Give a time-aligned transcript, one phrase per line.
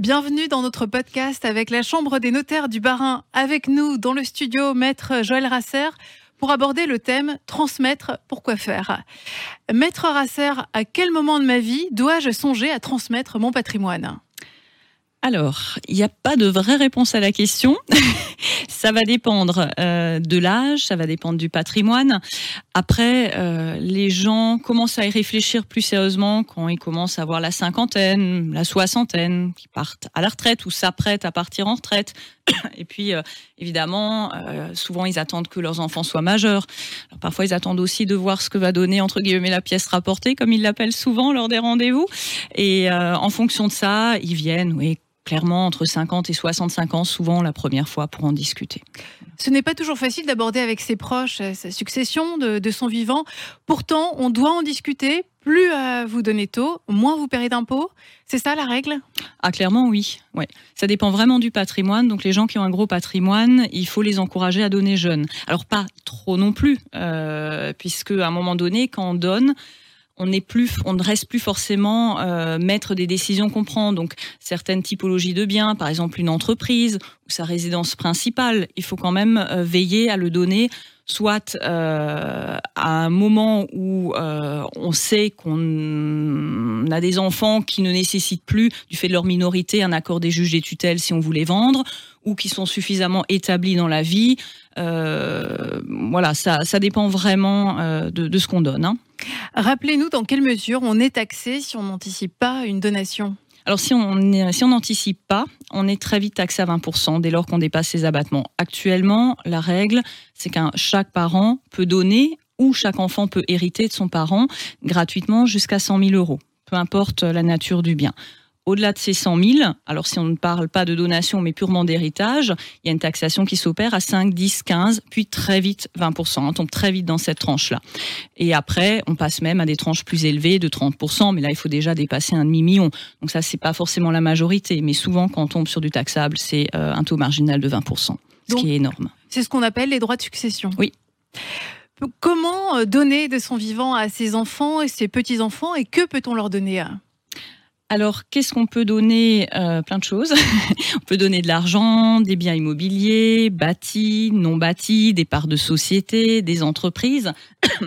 [0.00, 3.22] Bienvenue dans notre podcast avec la Chambre des notaires du Barin.
[3.34, 5.90] Avec nous dans le studio, maître Joël Rasser
[6.38, 9.02] pour aborder le thème transmettre, pourquoi faire
[9.70, 14.18] Maître Rasser, à quel moment de ma vie dois-je songer à transmettre mon patrimoine?
[15.22, 17.76] Alors, il n'y a pas de vraie réponse à la question.
[18.68, 22.22] ça va dépendre euh, de l'âge, ça va dépendre du patrimoine.
[22.72, 27.40] Après, euh, les gens commencent à y réfléchir plus sérieusement quand ils commencent à avoir
[27.40, 32.14] la cinquantaine, la soixantaine, qui partent à la retraite ou s'apprêtent à partir en retraite.
[32.78, 33.20] Et puis, euh,
[33.58, 34.32] évidemment,
[34.72, 36.66] souvent, ils attendent que leurs enfants soient majeurs.
[37.20, 40.34] parfois, ils attendent aussi de voir ce que va donner, entre guillemets, la pièce rapportée,
[40.34, 42.06] comme ils l'appellent souvent lors des rendez-vous.
[42.54, 47.42] Et en fonction de ça, ils viennent, oui, clairement entre 50 et 65 ans, souvent
[47.42, 48.82] la première fois pour en discuter.
[49.38, 53.24] Ce n'est pas toujours facile d'aborder avec ses proches euh, sa succession de, son vivant.
[53.66, 55.24] Pourtant, on doit en discuter.
[55.40, 57.90] Plus euh, vous donnez tôt, moins vous paierez d'impôts.
[58.26, 59.00] C'est ça la règle?
[59.42, 60.20] Ah, clairement, oui.
[60.34, 60.46] Ouais.
[60.74, 62.08] Ça dépend vraiment du patrimoine.
[62.08, 65.24] Donc, les gens qui ont un gros patrimoine, il faut les encourager à donner jeunes.
[65.46, 69.54] Alors, pas trop non plus, euh, puisque à un moment donné, quand on donne,
[70.20, 73.92] on plus, on ne reste plus forcément euh, maître des décisions qu'on prend.
[73.92, 78.96] Donc certaines typologies de biens, par exemple une entreprise ou sa résidence principale, il faut
[78.96, 80.70] quand même euh, veiller à le donner
[81.06, 88.44] soit euh, à un moment où on sait qu'on a des enfants qui ne nécessitent
[88.44, 91.42] plus, du fait de leur minorité, un accord des juges des tutelles si on voulait
[91.42, 91.82] vendre,
[92.24, 94.36] ou qui sont suffisamment établis dans la vie.
[94.76, 98.84] voilà, ça, ça dépend vraiment de, ce qu'on donne.
[98.84, 98.96] Hein.
[99.54, 103.92] Rappelez-nous dans quelle mesure on est taxé si on n'anticipe pas une donation alors si
[103.92, 108.06] on n'anticipe pas, on est très vite taxé à 20% dès lors qu'on dépasse ces
[108.06, 108.46] abattements.
[108.56, 110.00] Actuellement, la règle,
[110.32, 114.46] c'est qu'un chaque parent peut donner ou chaque enfant peut hériter de son parent
[114.82, 118.12] gratuitement jusqu'à 100 000 euros, peu importe la nature du bien.
[118.66, 121.84] Au-delà de ces 100 000, alors si on ne parle pas de donation mais purement
[121.84, 122.54] d'héritage,
[122.84, 126.40] il y a une taxation qui s'opère à 5, 10, 15, puis très vite 20%.
[126.40, 127.80] On tombe très vite dans cette tranche-là.
[128.36, 131.56] Et après, on passe même à des tranches plus élevées de 30%, mais là, il
[131.56, 132.90] faut déjà dépasser un demi-million.
[133.20, 136.36] Donc ça, c'est pas forcément la majorité, mais souvent, quand on tombe sur du taxable,
[136.38, 138.16] c'est euh, un taux marginal de 20%,
[138.48, 139.08] ce qui est énorme.
[139.30, 140.70] C'est ce qu'on appelle les droits de succession.
[140.78, 140.92] Oui.
[142.20, 146.34] Comment euh, donner de son vivant à ses enfants et ses petits-enfants et que peut-on
[146.34, 146.84] leur donner
[147.92, 150.32] alors, qu'est-ce qu'on peut donner euh, Plein de choses.
[150.94, 156.40] on peut donner de l'argent, des biens immobiliers, bâtis, non bâtis, des parts de société,
[156.40, 157.32] des entreprises.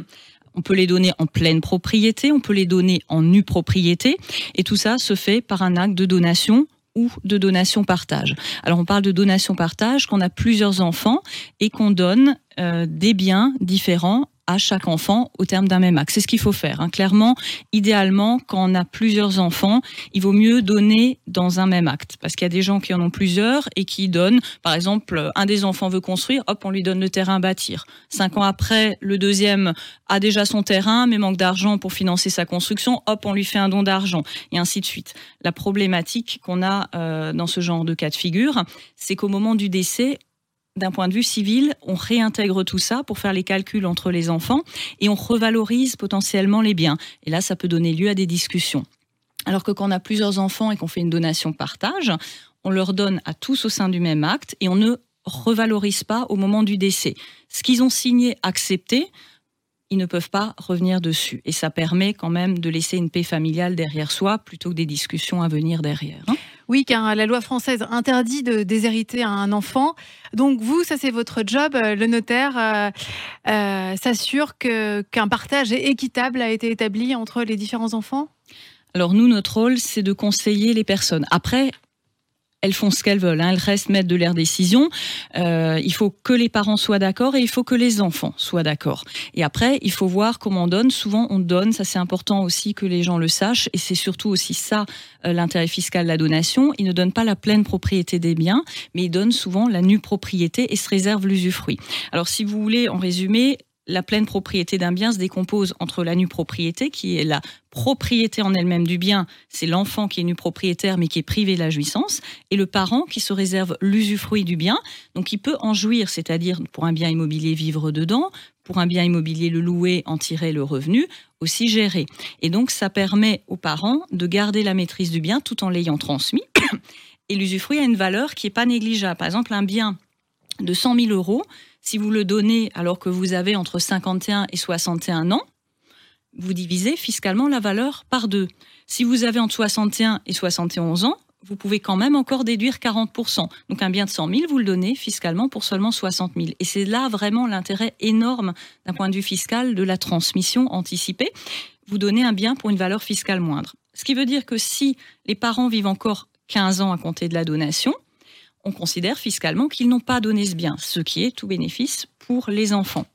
[0.56, 4.18] On peut les donner en pleine propriété, on peut les donner en nue propriété,
[4.54, 8.36] et tout ça se fait par un acte de donation ou de donation partage.
[8.62, 11.24] Alors on parle de donation partage qu'on a plusieurs enfants
[11.60, 16.12] et qu'on donne euh, des biens différents à chaque enfant au terme d'un même acte.
[16.12, 16.82] C'est ce qu'il faut faire.
[16.82, 16.90] Hein.
[16.90, 17.36] Clairement,
[17.72, 19.82] idéalement, quand on a plusieurs enfants,
[20.14, 22.18] il vaut mieux donner dans un même acte.
[22.20, 25.32] Parce qu'il y a des gens qui en ont plusieurs et qui donnent, par exemple,
[25.36, 27.86] un des enfants veut construire, hop, on lui donne le terrain à bâtir.
[28.10, 29.74] Cinq ans après, le deuxième
[30.08, 33.60] a déjà son terrain, mais manque d'argent pour financer sa construction, hop, on lui fait
[33.60, 35.14] un don d'argent, et ainsi de suite.
[35.44, 38.64] La problématique qu'on a euh, dans ce genre de cas de figure,
[38.96, 40.20] c'est qu'au moment du décès,
[40.76, 44.30] d'un point de vue civil, on réintègre tout ça pour faire les calculs entre les
[44.30, 44.62] enfants
[45.00, 46.98] et on revalorise potentiellement les biens.
[47.24, 48.84] Et là, ça peut donner lieu à des discussions.
[49.46, 52.12] Alors que quand on a plusieurs enfants et qu'on fait une donation partage,
[52.64, 54.96] on leur donne à tous au sein du même acte et on ne
[55.26, 57.16] revalorise pas au moment du décès.
[57.50, 59.12] Ce qu'ils ont signé, accepté,
[59.90, 61.42] ils ne peuvent pas revenir dessus.
[61.46, 64.86] Et ça permet quand même de laisser une paix familiale derrière soi plutôt que des
[64.86, 66.24] discussions à venir derrière.
[66.28, 66.36] Hein.
[66.68, 69.96] Oui, car la loi française interdit de déshériter un enfant.
[70.34, 71.76] Donc vous, ça c'est votre job.
[71.76, 72.92] Euh, le notaire euh,
[73.50, 78.30] euh, s'assure qu'un partage équitable a été établi entre les différents enfants?
[78.94, 81.26] Alors nous, notre rôle, c'est de conseiller les personnes.
[81.32, 81.72] Après,
[82.64, 83.50] elles font ce qu'elles veulent, hein.
[83.52, 84.90] elles restent maîtres de leurs décisions.
[85.36, 88.64] Euh, il faut que les parents soient d'accord et il faut que les enfants soient
[88.64, 89.04] d'accord.
[89.34, 90.90] Et après, il faut voir comment on donne.
[90.90, 94.30] Souvent, on donne, ça c'est important aussi que les gens le sachent, et c'est surtout
[94.30, 94.86] aussi ça
[95.26, 96.72] euh, l'intérêt fiscal de la donation.
[96.80, 98.64] Ils ne donnent pas la pleine propriété des biens,
[98.96, 101.78] mais ils donnent souvent la nue propriété et se réservent l'usufruit.
[102.14, 103.58] Alors si vous voulez, en résumé,
[103.88, 108.42] la pleine propriété d'un bien se décompose entre la nue propriété, qui est la propriété
[108.42, 111.60] en elle-même du bien, c'est l'enfant qui est nu propriétaire mais qui est privé de
[111.60, 112.22] la jouissance,
[112.52, 114.78] et le parent qui se réserve l'usufruit du bien,
[115.16, 118.32] donc il peut en jouir, c'est-à-dire pour un bien immobilier vivre dedans,
[118.64, 121.08] pour un bien immobilier le louer, en tirer le revenu,
[121.42, 122.06] aussi gérer.
[122.42, 125.98] Et donc ça permet aux parents de garder la maîtrise du bien tout en l'ayant
[125.98, 126.44] transmis.
[127.30, 129.18] Et l'usufruit a une valeur qui n'est pas négligeable.
[129.18, 129.98] Par exemple, un bien
[130.60, 131.44] de 100 000 euros,
[131.84, 135.44] si vous le donnez alors que vous avez entre 51 et 61 ans,
[136.36, 138.48] vous divisez fiscalement la valeur par deux.
[138.88, 143.50] Si vous avez entre 61 et 71 ans, vous pouvez quand même encore déduire 40%.
[143.70, 146.52] Donc un bien de 100 000, vous le donnez fiscalement pour seulement 60 000.
[146.58, 148.54] Et c'est là vraiment l'intérêt énorme
[148.86, 151.32] d'un point de vue fiscal de la transmission anticipée.
[151.88, 153.76] Vous donnez un bien pour une valeur fiscale moindre.
[153.94, 154.96] Ce qui veut dire que si
[155.26, 157.94] les parents vivent encore 15 ans à compter de la donation,
[158.64, 162.50] on considère fiscalement qu'ils n'ont pas donné ce bien, ce qui est tout bénéfice pour
[162.50, 163.06] les enfants.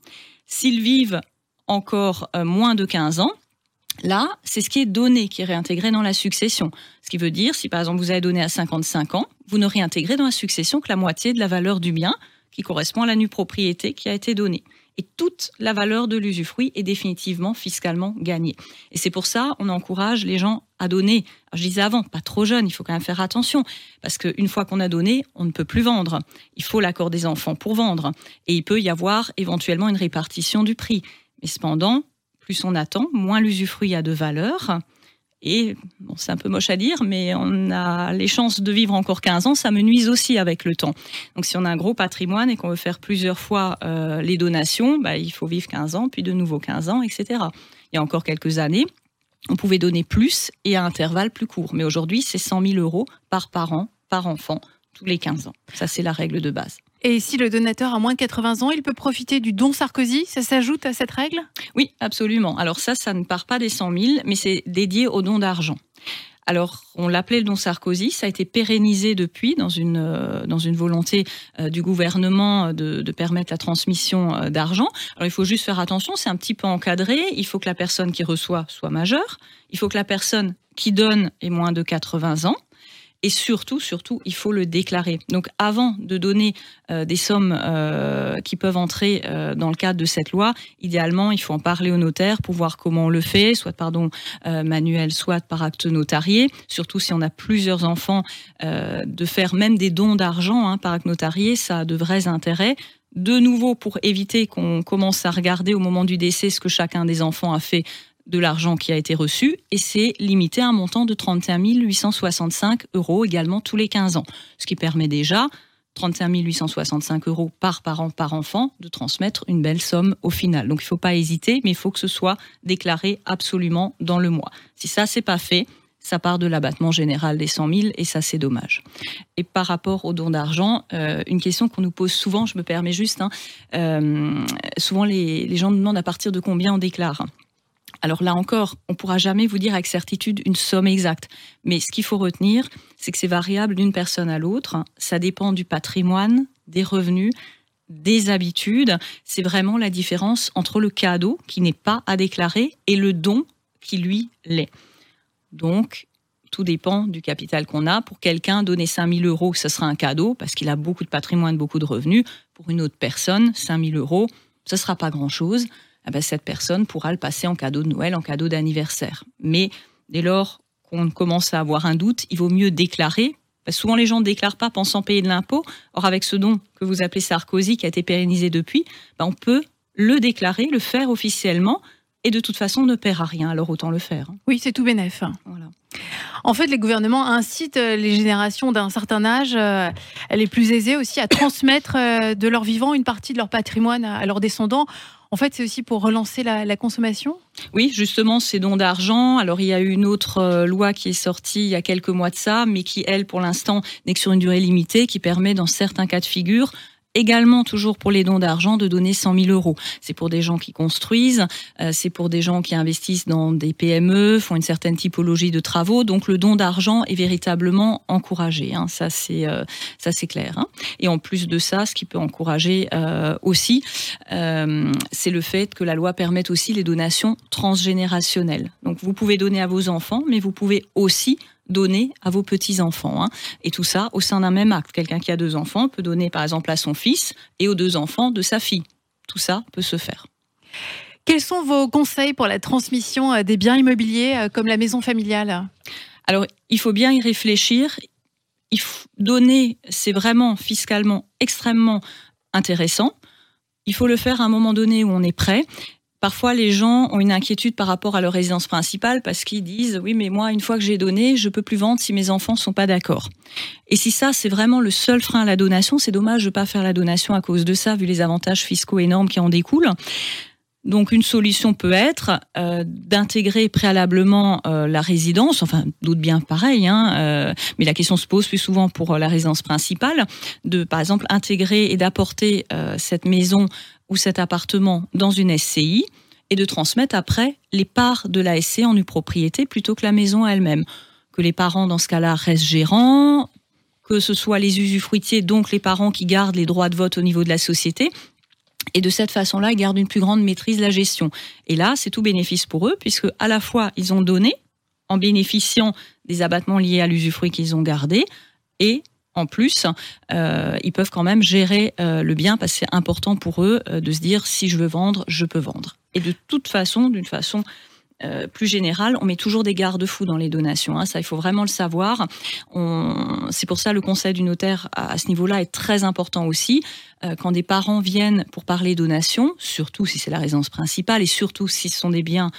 [0.45, 1.21] S'ils vivent
[1.67, 3.31] encore euh, moins de 15 ans,
[4.03, 6.71] Là, c'est ce qui est donné qui est réintégré dans la succession.
[7.01, 9.65] Ce qui veut dire, si par exemple vous avez donné à 55 ans, vous ne
[9.65, 12.15] réintégrez dans la succession que la moitié de la valeur du bien
[12.51, 14.63] qui correspond à la nue propriété qui a été donnée.
[14.99, 18.57] Et toute la valeur de l'usufruit est définitivement fiscalement gagnée.
[18.91, 21.23] Et c'est pour ça on encourage les gens à donner.
[21.53, 23.63] je disais avant, pas trop jeune, il faut quand même faire attention.
[24.01, 26.19] Parce qu'une fois qu'on a donné, on ne peut plus vendre.
[26.57, 28.11] Il faut l'accord des enfants pour vendre.
[28.47, 31.01] Et il peut y avoir éventuellement une répartition du prix.
[31.41, 32.03] Mais cependant,
[32.41, 34.81] plus on attend, moins l'usufruit a de valeur.
[35.41, 35.75] Et
[36.17, 39.47] c'est un peu moche à dire, mais on a les chances de vivre encore 15
[39.47, 40.93] ans, ça me nuise aussi avec le temps.
[41.35, 44.37] Donc si on a un gros patrimoine et qu'on veut faire plusieurs fois euh, les
[44.37, 47.25] donations, bah, il faut vivre 15 ans, puis de nouveau 15 ans, etc.
[47.91, 48.85] Il y a encore quelques années,
[49.47, 51.73] on pouvait donner plus et à intervalles plus courts.
[51.73, 54.59] Mais aujourd'hui, c'est 100 000 euros par parent, par enfant,
[54.93, 55.53] tous les 15 ans.
[55.73, 56.79] Ça, c'est la règle de base.
[57.01, 60.25] Et si le donateur a moins de 80 ans, il peut profiter du don Sarkozy?
[60.25, 61.39] Ça s'ajoute à cette règle?
[61.75, 62.57] Oui, absolument.
[62.57, 65.77] Alors ça, ça ne part pas des 100 000, mais c'est dédié au don d'argent.
[66.49, 70.57] Alors, on l'appelait le don Sarkozy, ça a été pérennisé depuis dans une, euh, dans
[70.57, 71.23] une volonté
[71.59, 74.87] euh, du gouvernement de, de, permettre la transmission euh, d'argent.
[75.15, 77.75] Alors, il faut juste faire attention, c'est un petit peu encadré, il faut que la
[77.75, 79.37] personne qui reçoit soit majeure,
[79.69, 82.55] il faut que la personne qui donne ait moins de 80 ans,
[83.21, 85.19] et surtout, surtout, il faut le déclarer.
[85.29, 86.53] Donc, avant de donner
[86.89, 91.31] euh, des sommes euh, qui peuvent entrer euh, dans le cadre de cette loi, idéalement,
[91.31, 94.09] il faut en parler au notaire pour voir comment on le fait, soit pardon
[94.45, 96.49] manuel, soit par acte notarié.
[96.67, 98.23] Surtout si on a plusieurs enfants,
[98.61, 102.75] de faire même des dons d'argent hein, par acte notarié, ça a de vrais intérêts
[103.15, 107.05] de nouveau pour éviter qu'on commence à regarder au moment du décès ce que chacun
[107.05, 107.83] des enfants a fait
[108.29, 112.85] de l'argent qui a été reçu et c'est limité à un montant de 31 865
[112.93, 114.25] euros également tous les 15 ans,
[114.57, 115.47] ce qui permet déjà
[115.95, 120.67] 31 865 euros par parent par enfant de transmettre une belle somme au final.
[120.67, 124.19] Donc il ne faut pas hésiter, mais il faut que ce soit déclaré absolument dans
[124.19, 124.51] le mois.
[124.75, 125.65] Si ça c'est pas fait,
[125.99, 128.83] ça part de l'abattement général des 100 000 et ça c'est dommage.
[129.35, 132.63] Et par rapport au don d'argent, euh, une question qu'on nous pose souvent, je me
[132.63, 133.29] permets juste, hein,
[133.73, 134.45] euh,
[134.77, 137.25] souvent les, les gens demandent à partir de combien on déclare.
[138.01, 141.29] Alors là encore, on ne pourra jamais vous dire avec certitude une somme exacte.
[141.63, 142.67] Mais ce qu'il faut retenir,
[142.97, 144.83] c'est que c'est variable d'une personne à l'autre.
[144.97, 147.31] Ça dépend du patrimoine, des revenus,
[147.89, 148.97] des habitudes.
[149.25, 153.45] C'est vraiment la différence entre le cadeau qui n'est pas à déclarer et le don
[153.81, 154.69] qui lui l'est.
[155.51, 156.07] Donc,
[156.51, 158.01] tout dépend du capital qu'on a.
[158.01, 161.57] Pour quelqu'un, donner 5000 euros, ce sera un cadeau parce qu'il a beaucoup de patrimoine,
[161.57, 162.23] beaucoup de revenus.
[162.53, 164.27] Pour une autre personne, 5000 euros,
[164.65, 165.65] ce ne sera pas grand-chose.
[166.09, 169.23] Eh ben, cette personne pourra le passer en cadeau de Noël, en cadeau d'anniversaire.
[169.39, 169.69] Mais
[170.09, 170.59] dès lors
[170.89, 173.35] qu'on commence à avoir un doute, il vaut mieux déclarer.
[173.69, 175.63] souvent, les gens ne déclarent pas pensant payer de l'impôt.
[175.93, 178.85] Or, avec ce don que vous appelez Sarkozy, qui a été pérennisé depuis,
[179.19, 179.63] ben, on peut
[179.93, 181.79] le déclarer, le faire officiellement,
[182.23, 183.51] et de toute façon, on ne paiera rien.
[183.51, 184.31] Alors, autant le faire.
[184.47, 185.23] Oui, c'est tout bénef.
[185.45, 185.67] Voilà.
[186.43, 189.89] En fait, les gouvernements incitent euh, les générations d'un certain âge, euh,
[190.31, 194.05] les plus aisées aussi, à transmettre euh, de leur vivant une partie de leur patrimoine
[194.05, 194.85] à leurs descendants
[195.31, 197.37] en fait, c'est aussi pour relancer la, consommation
[197.73, 199.37] Oui, justement, ces dons d'argent.
[199.37, 201.83] Alors, il y a eu une autre euh, loi qui est sortie il y a
[201.83, 205.05] quelques mois de ça, mais qui, elle, pour l'instant, n'est que sur une durée limitée,
[205.05, 206.71] qui permet, dans certains cas de figure,
[207.19, 209.75] également toujours pour les dons d'argent de donner 100 000 euros.
[210.01, 211.45] C'est pour des gens qui construisent,
[211.81, 215.59] euh, c'est pour des gens qui investissent dans des PME, font une certaine typologie de
[215.59, 216.03] travaux.
[216.03, 218.73] Donc le don d'argent est véritablement encouragé.
[218.73, 218.87] Hein.
[218.87, 219.63] Ça c'est euh,
[219.97, 220.53] ça c'est clair.
[220.57, 220.67] Hein.
[220.99, 223.83] Et en plus de ça, ce qui peut encourager euh, aussi,
[225.11, 228.71] c'est le fait que la loi permette aussi les donations transgénérationnelles.
[228.83, 231.37] Donc vous pouvez donner à vos enfants, mais vous pouvez aussi
[231.69, 233.23] donner à vos petits-enfants.
[233.23, 233.29] Hein.
[233.63, 234.91] Et tout ça au sein d'un même acte.
[234.91, 237.95] Quelqu'un qui a deux enfants peut donner par exemple à son fils et aux deux
[237.95, 238.83] enfants de sa fille.
[239.27, 240.25] Tout ça peut se faire.
[241.25, 245.01] Quels sont vos conseils pour la transmission euh, des biens immobiliers euh, comme la maison
[245.01, 245.69] familiale?
[246.25, 247.99] Alors, il faut bien y réfléchir.
[248.71, 252.01] Il faut donner, c'est vraiment fiscalement extrêmement
[252.53, 253.13] intéressant.
[253.85, 255.65] Il faut le faire à un moment donné où on est prêt.
[256.19, 259.99] Parfois, les gens ont une inquiétude par rapport à leur résidence principale parce qu'ils disent
[260.03, 262.57] oui, mais moi, une fois que j'ai donné, je peux plus vendre si mes enfants
[262.57, 263.29] sont pas d'accord.
[263.87, 266.65] Et si ça, c'est vraiment le seul frein à la donation, c'est dommage de pas
[266.65, 269.91] faire la donation à cause de ça, vu les avantages fiscaux énormes qui en découlent.
[270.85, 276.87] Donc une solution peut être euh, d'intégrer préalablement euh, la résidence, enfin d'autres biens pareils,
[276.87, 280.25] hein, euh, mais la question se pose plus souvent pour la résidence principale,
[280.63, 282.65] de par exemple intégrer et d'apporter
[282.97, 283.67] cette maison
[284.09, 286.05] ou cet appartement dans une SCI
[286.49, 290.11] et de transmettre après les parts de la SCI en une propriété plutôt que la
[290.11, 290.83] maison elle-même.
[291.31, 293.49] Que les parents dans ce cas-là restent gérants,
[294.03, 297.21] que ce soit les usufruitiers, donc les parents qui gardent les droits de vote au
[297.21, 298.09] niveau de la société,
[298.95, 301.29] et de cette façon-là, ils gardent une plus grande maîtrise de la gestion.
[301.67, 304.55] Et là, c'est tout bénéfice pour eux, puisque à la fois, ils ont donné
[305.09, 305.93] en bénéficiant
[306.25, 308.25] des abattements liés à l'usufruit qu'ils ont gardé,
[308.79, 309.03] et
[309.39, 309.85] en plus,
[310.31, 313.81] euh, ils peuvent quand même gérer euh, le bien, parce que c'est important pour eux
[313.89, 315.95] euh, de se dire, si je veux vendre, je peux vendre.
[316.13, 317.63] Et de toute façon, d'une façon
[318.51, 320.99] plus général, on met toujours des garde-fous dans les donations.
[320.99, 322.27] Hein, ça, il faut vraiment le savoir.
[323.49, 326.83] C'est pour ça le conseil du notaire à, ce niveau-là est très important aussi.
[327.39, 331.69] Quand des parents viennent pour parler donation, surtout si c'est la résidence principale et surtout
[331.69, 332.51] si ce sont des biens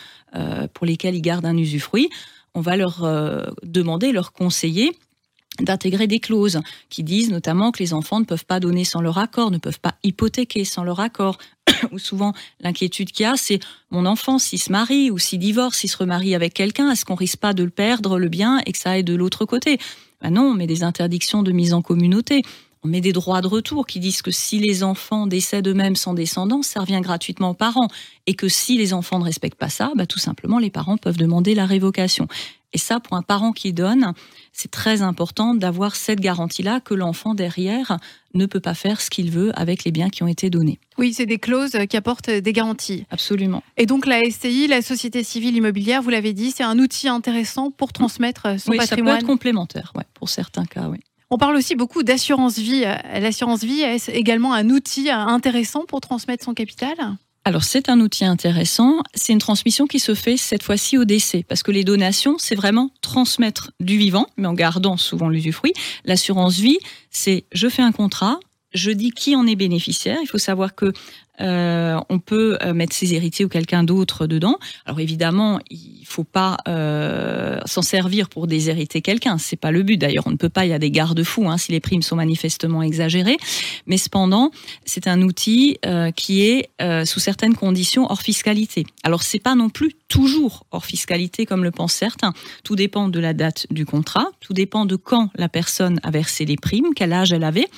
[0.73, 2.09] pour lesquels ils gardent un usufruit,
[2.55, 3.07] on va leur
[3.63, 4.97] demander, leur conseiller
[5.63, 9.19] d'intégrer des clauses qui disent notamment que les enfants ne peuvent pas donner sans leur
[9.19, 11.39] accord, ne peuvent pas hypothéquer sans leur accord,
[11.93, 15.79] ou souvent l'inquiétude qu'il y a, c'est mon enfant, s'il se marie ou s'il divorce,
[15.79, 18.73] s'il se remarie avec quelqu'un, est-ce qu'on risque pas de le perdre, le bien, et
[18.73, 19.79] que ça aille de l'autre côté?
[20.21, 22.43] Ben Non, on met des interdictions de mise en communauté.
[22.83, 26.15] On met des droits de retour qui disent que si les enfants décèdent eux-mêmes sans
[26.15, 27.89] descendants, ça revient gratuitement aux parents.
[28.27, 31.19] Et que si les enfants ne respectent pas ça, bah, tout simplement, les parents peuvent
[31.19, 32.27] demander la révocation.
[32.73, 34.15] Et ça, pour un parent qui donne,
[34.53, 37.99] c'est très important d'avoir cette garantie-là que l'enfant derrière
[38.33, 40.79] ne peut pas faire ce qu'il veut avec les biens qui ont été donnés.
[40.97, 43.07] Oui, c'est des clauses qui apportent des garanties.
[43.11, 43.63] Absolument.
[43.77, 47.71] Et donc la SCI, la Société civile immobilière, vous l'avez dit, c'est un outil intéressant
[47.73, 48.79] pour transmettre son patrimoine.
[48.79, 50.99] Oui, ça peut être complémentaire, ouais, pour certains cas, oui.
[51.33, 52.85] On parle aussi beaucoup d'assurance vie.
[53.13, 56.97] L'assurance vie est également un outil intéressant pour transmettre son capital?
[57.45, 61.43] Alors c'est un outil intéressant, c'est une transmission qui se fait cette fois-ci au décès,
[61.49, 65.73] parce que les donations, c'est vraiment transmettre du vivant, mais en gardant souvent l'usufruit.
[66.05, 66.79] L'assurance vie,
[67.11, 68.41] c'est je fais un contrat,
[68.73, 70.19] je dis qui en est bénéficiaire.
[70.23, 70.93] Il faut savoir que
[71.41, 74.59] euh, on peut euh, mettre ses héritiers ou quelqu'un d'autre dedans.
[74.85, 79.39] Alors évidemment, il faut pas euh, s'en servir pour déshériter quelqu'un.
[79.39, 79.97] C'est pas le but.
[79.97, 80.67] D'ailleurs, on ne peut pas.
[80.67, 83.39] Il y a des garde-fous hein, si les primes sont manifestement exagérées.
[83.87, 84.51] Mais cependant,
[84.85, 85.79] c'est un outil
[86.17, 86.69] qui est
[87.05, 88.85] sous certaines conditions hors fiscalité.
[89.03, 92.33] Alors c'est pas non plus toujours hors fiscalité comme le pensent certains.
[92.65, 94.27] Tout dépend de la date du contrat.
[94.41, 97.69] Tout dépend de quand la personne a versé les primes, quel âge elle avait.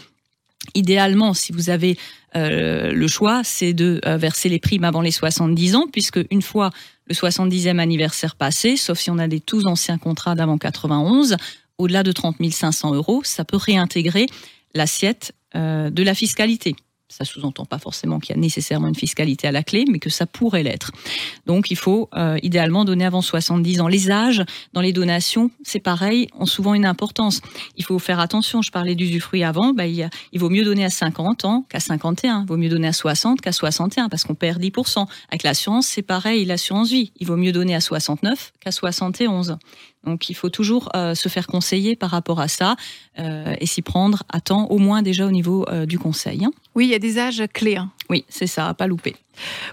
[0.75, 1.99] Idéalement, si vous avez
[2.35, 6.43] euh, le choix, c'est de euh, verser les primes avant les 70 ans, puisque une
[6.43, 6.71] fois
[7.07, 11.37] le 70e anniversaire passé, sauf si on a des tous anciens contrats d'avant 91,
[11.79, 14.27] au-delà de 30 500 euros, ça peut réintégrer
[14.75, 16.75] l'assiette euh, de la fiscalité.
[17.13, 20.09] Ça sous-entend pas forcément qu'il y a nécessairement une fiscalité à la clé, mais que
[20.09, 20.93] ça pourrait l'être.
[21.45, 23.87] Donc il faut euh, idéalement donner avant 70 ans.
[23.87, 24.43] Les âges
[24.73, 27.43] dans les donations, c'est pareil, ont souvent une importance.
[27.77, 28.63] Il faut faire attention.
[28.63, 32.45] Je parlais d'usufruit avant, bah, il, il, vaut mieux donner à 50 ans qu'à 51.
[32.45, 35.07] Il vaut mieux donner à 60 qu'à 61 parce qu'on perd 10%.
[35.29, 37.13] Avec l'assurance, c'est pareil, l'assurance vie.
[37.21, 39.59] Il vaut mieux donner à 69 qu'à 71.
[40.05, 42.77] Donc il faut toujours euh, se faire conseiller par rapport à ça
[43.19, 46.45] euh, et s'y prendre à temps, au moins déjà au niveau euh, du conseil.
[46.45, 46.51] Hein.
[46.75, 47.77] Oui, il y a des âges clés.
[47.77, 47.91] Hein.
[48.11, 49.15] Oui, c'est ça, à pas louper.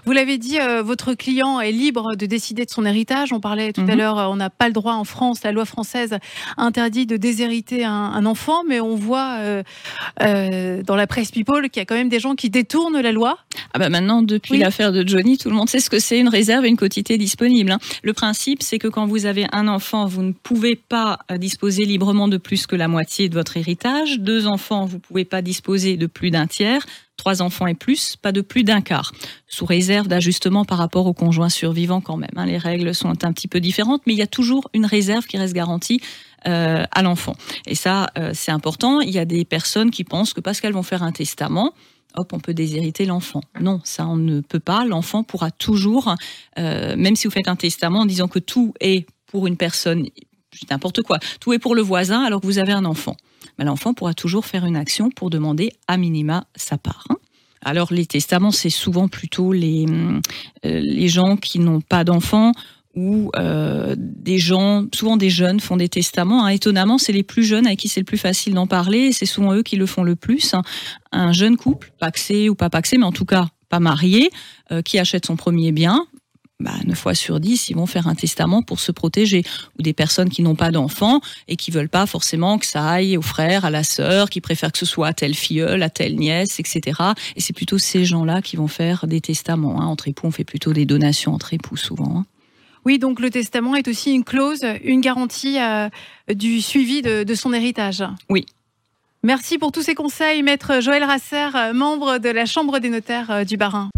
[0.06, 3.32] Vous l'avez dit, euh, votre client est libre de décider de son héritage.
[3.32, 3.98] On parlait tout à mhm.
[3.98, 6.16] l'heure, euh, on n'a pas le droit en France, la loi française
[6.56, 11.82] interdit de déshériter un, enfant, mais on voit euh, dans la presse People qu'il y
[11.82, 13.38] a quand même des gens qui détournent la loi.
[13.72, 16.28] Ah bah maintenant, depuis l'affaire de Johnny, tout le monde sait ce que c'est une
[16.28, 17.72] réserve et une quotité disponible.
[17.72, 17.78] Hein.
[18.02, 22.28] Le principe, c'est que quand vous avez un enfant, vous ne pouvez pas disposer librement
[22.28, 24.18] de plus que la moitié de votre héritage.
[24.18, 26.84] Deux enfants, vous ne pouvez pas disposer de plus d'un tiers
[27.20, 29.12] trois enfants et plus, pas de plus d'un quart,
[29.46, 32.30] sous réserve d'ajustement par rapport au conjoint survivant quand même.
[32.34, 32.46] Hein.
[32.46, 35.36] Les règles sont un petit peu différentes, mais il y a toujours une réserve qui
[35.36, 36.00] reste garantie
[36.46, 37.34] euh, à l'enfant.
[37.66, 39.02] Et ça, euh, c'est important.
[39.02, 41.74] Il y a des personnes qui pensent que parce qu'elles vont faire un testament,
[42.16, 43.42] hop, on peut déshériter l'enfant.
[43.60, 44.86] Non, ça, on ne peut pas.
[44.86, 46.14] L'enfant pourra toujours,
[46.58, 50.06] euh, même si vous faites un testament en disant que tout est pour une personne,
[50.70, 53.16] n'importe quoi, tout est pour le voisin alors que vous avez un enfant
[53.58, 57.04] l'enfant pourra toujours faire une action pour demander à minima sa part.
[57.10, 57.16] Hein.
[57.62, 60.20] Alors les testaments, c'est souvent plutôt les, euh,
[60.80, 62.52] les gens qui n'ont pas d'enfants
[62.96, 66.44] ou euh, des gens, souvent des jeunes, font des testaments.
[66.44, 66.48] Hein.
[66.48, 69.26] Étonnamment, c'est les plus jeunes avec qui c'est le plus facile d'en parler et c'est
[69.26, 70.54] souvent eux qui le font le plus.
[70.54, 70.62] Hein.
[71.12, 74.30] Un jeune couple, paxé ou pas paxé, mais en tout cas pas marié,
[74.72, 76.04] euh, qui achète son premier bien,
[76.60, 79.42] bah, 9 fois sur 10, ils vont faire un testament pour se protéger.
[79.78, 83.16] Ou des personnes qui n'ont pas d'enfants et qui veulent pas forcément que ça aille
[83.16, 86.16] au frère, à la sœur, qui préfèrent que ce soit à telle filleule, à telle
[86.16, 87.00] nièce, etc.
[87.36, 89.80] Et c'est plutôt ces gens-là qui vont faire des testaments.
[89.80, 89.86] Hein.
[89.86, 92.18] Entre époux, on fait plutôt des donations entre époux souvent.
[92.18, 92.26] Hein.
[92.84, 95.88] Oui, donc le testament est aussi une clause, une garantie euh,
[96.34, 98.02] du suivi de, de son héritage.
[98.28, 98.46] Oui,
[99.22, 103.44] Merci pour tous ces conseils, maître Joël Rasser, membre de la Chambre des notaires euh,
[103.44, 103.90] du Barin.